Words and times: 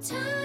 time. 0.00 0.39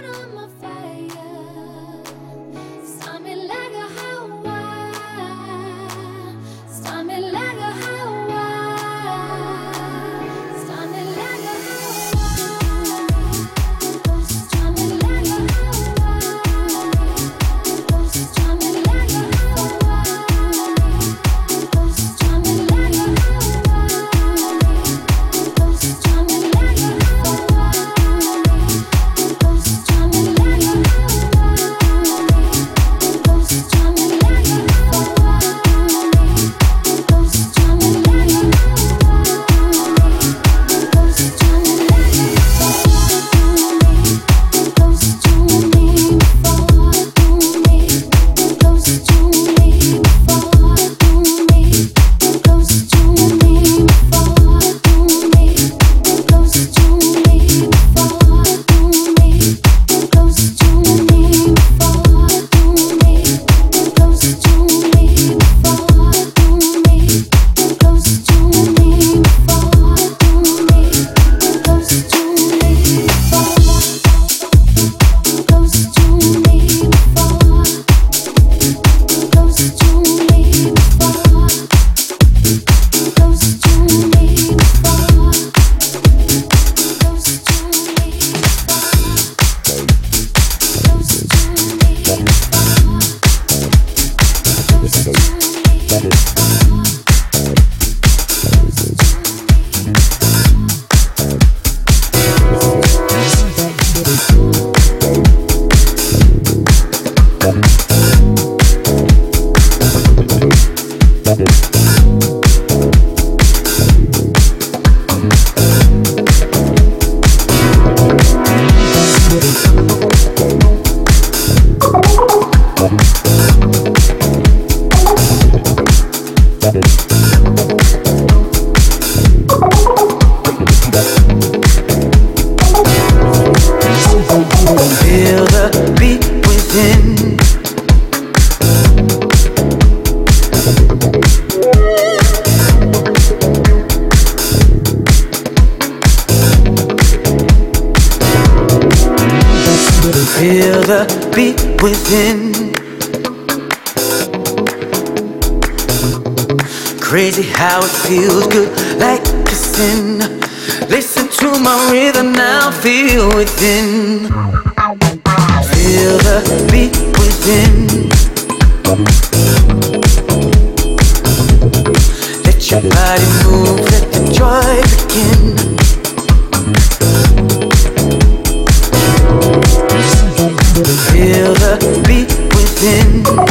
Crazy 157.15 157.43
how 157.43 157.79
it 157.79 157.91
feels 158.05 158.45
good, 158.47 158.67
like 158.99 159.21
a 159.25 159.55
sin. 159.55 160.19
Listen 160.89 161.29
to 161.29 161.57
my 161.59 161.89
rhythm 161.89 162.33
now, 162.33 162.71
feel 162.71 163.33
within. 163.33 164.27
Feel 165.71 166.17
the 166.27 166.43
beat 166.69 166.91
within. 167.17 168.09
Let 172.43 172.69
your 172.69 172.81
body 172.81 173.27
move, 173.45 173.79
let 173.91 174.11
the 174.11 174.19
joy 174.35 174.75
begin. 174.91 175.55
Feel 181.07 181.53
the 181.63 182.03
beat 182.05 182.27
within. 182.53 183.44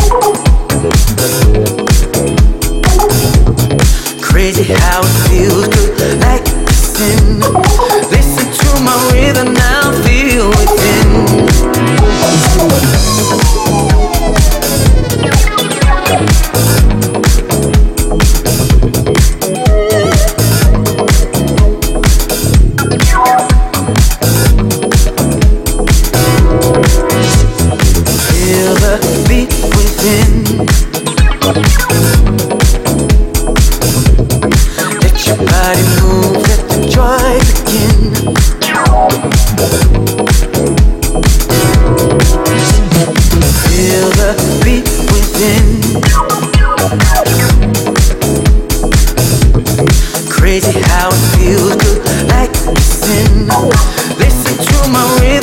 my 54.94 55.18
way 55.20 55.33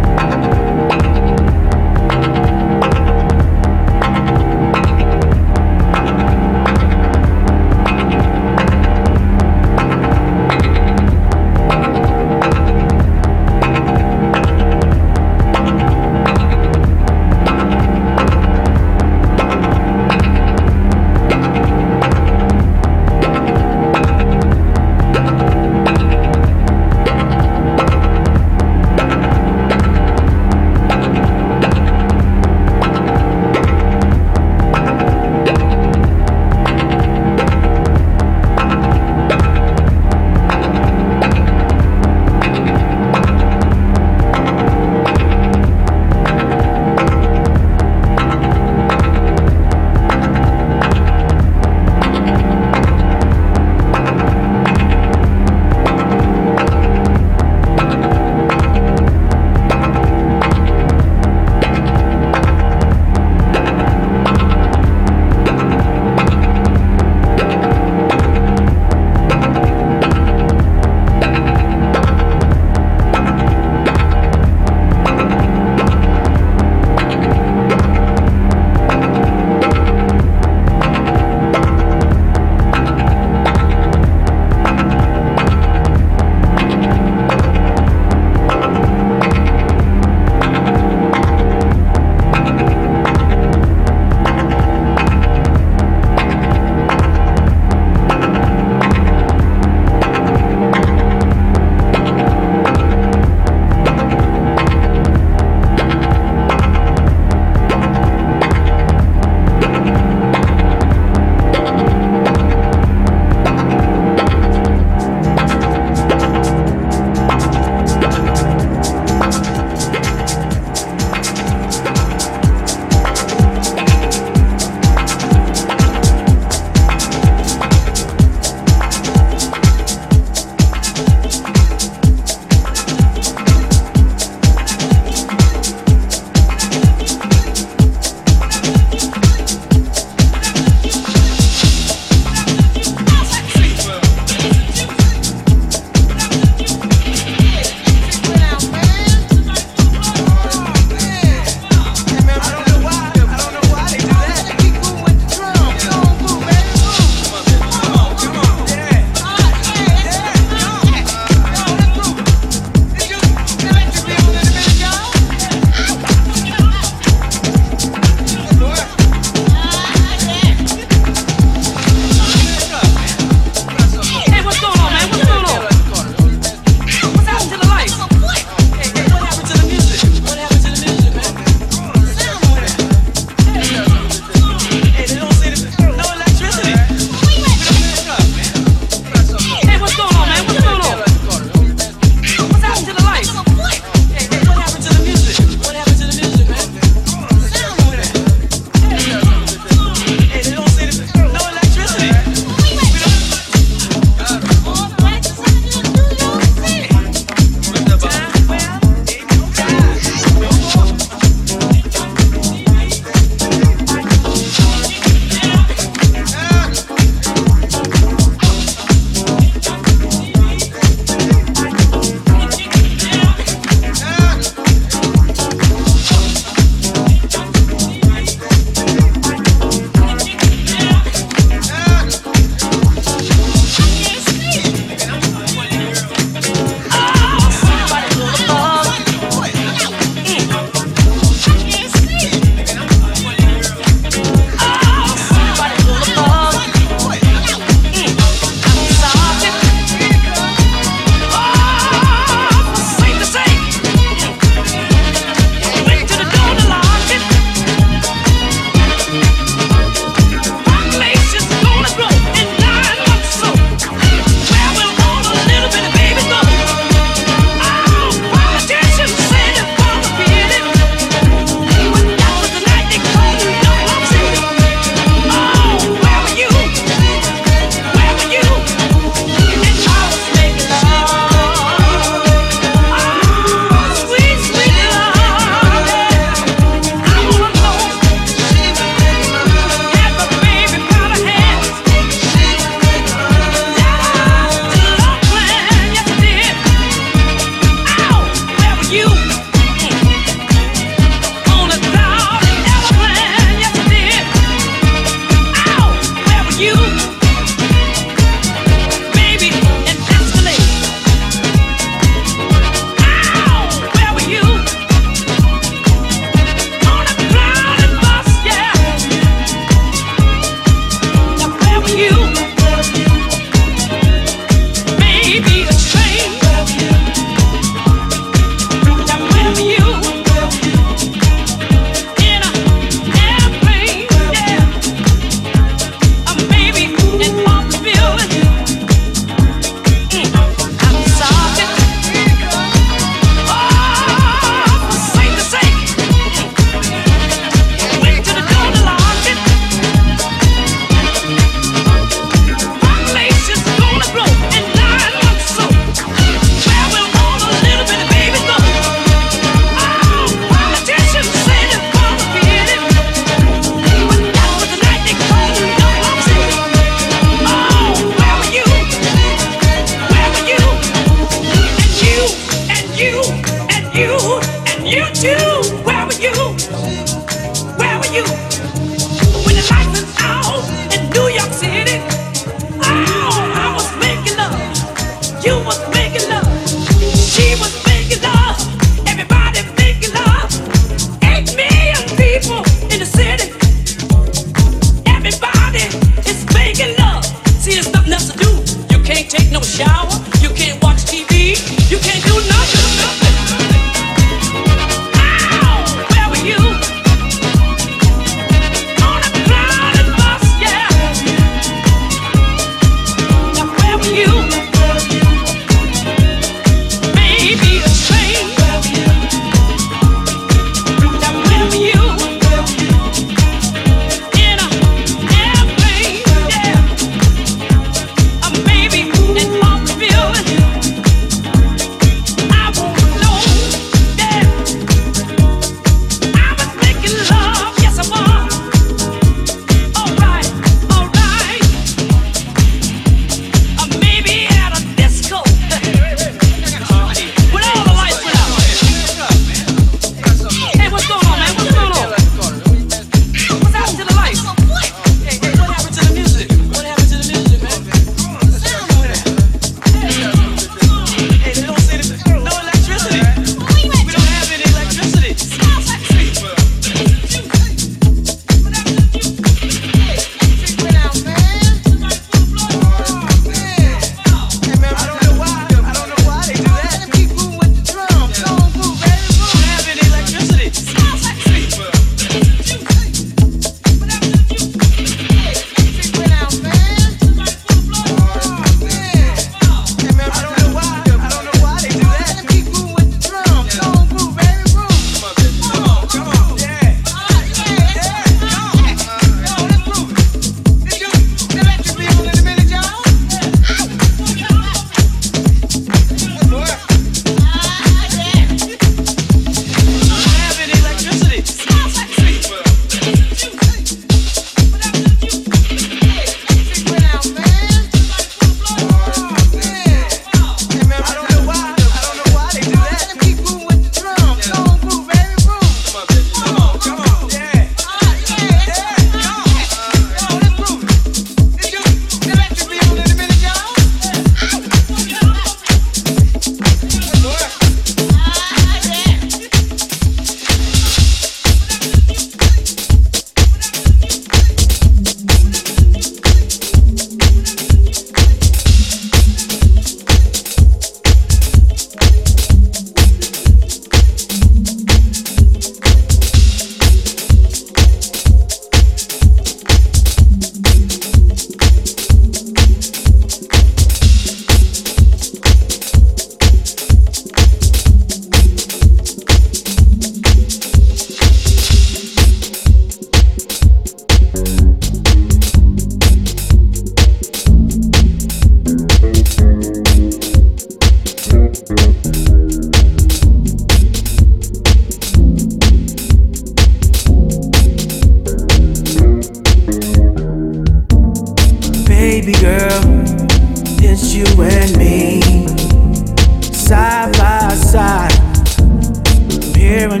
by 599.78 599.86
my 599.86 600.00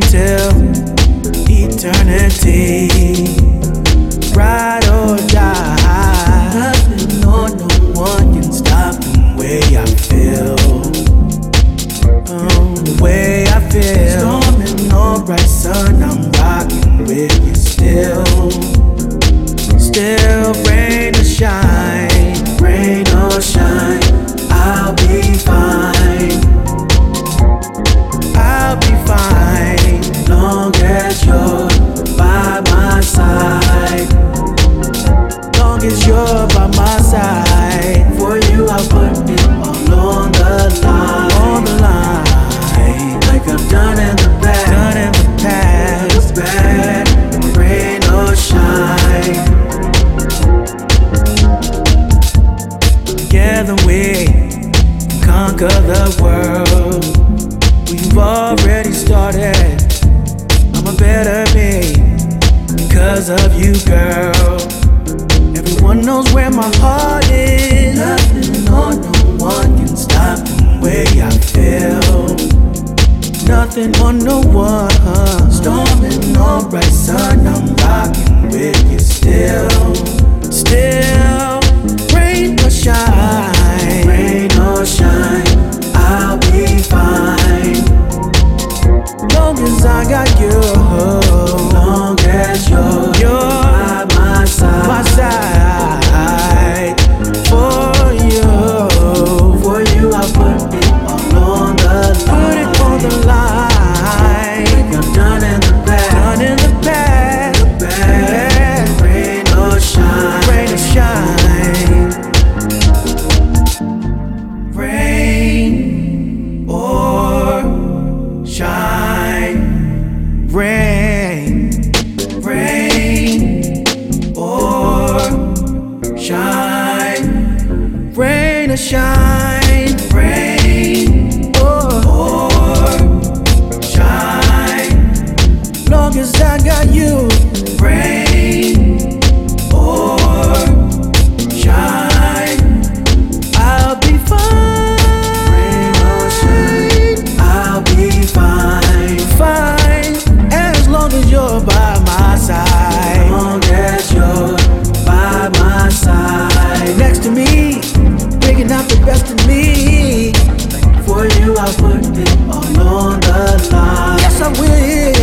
side 2.28 3.57
I 161.60 161.72
put 161.72 162.16
it 162.16 162.38
all 162.48 162.86
on 162.86 163.20
the 163.20 163.68
line. 163.72 164.18
Yes, 164.20 164.40
I 164.40 164.48
will. 164.60 165.17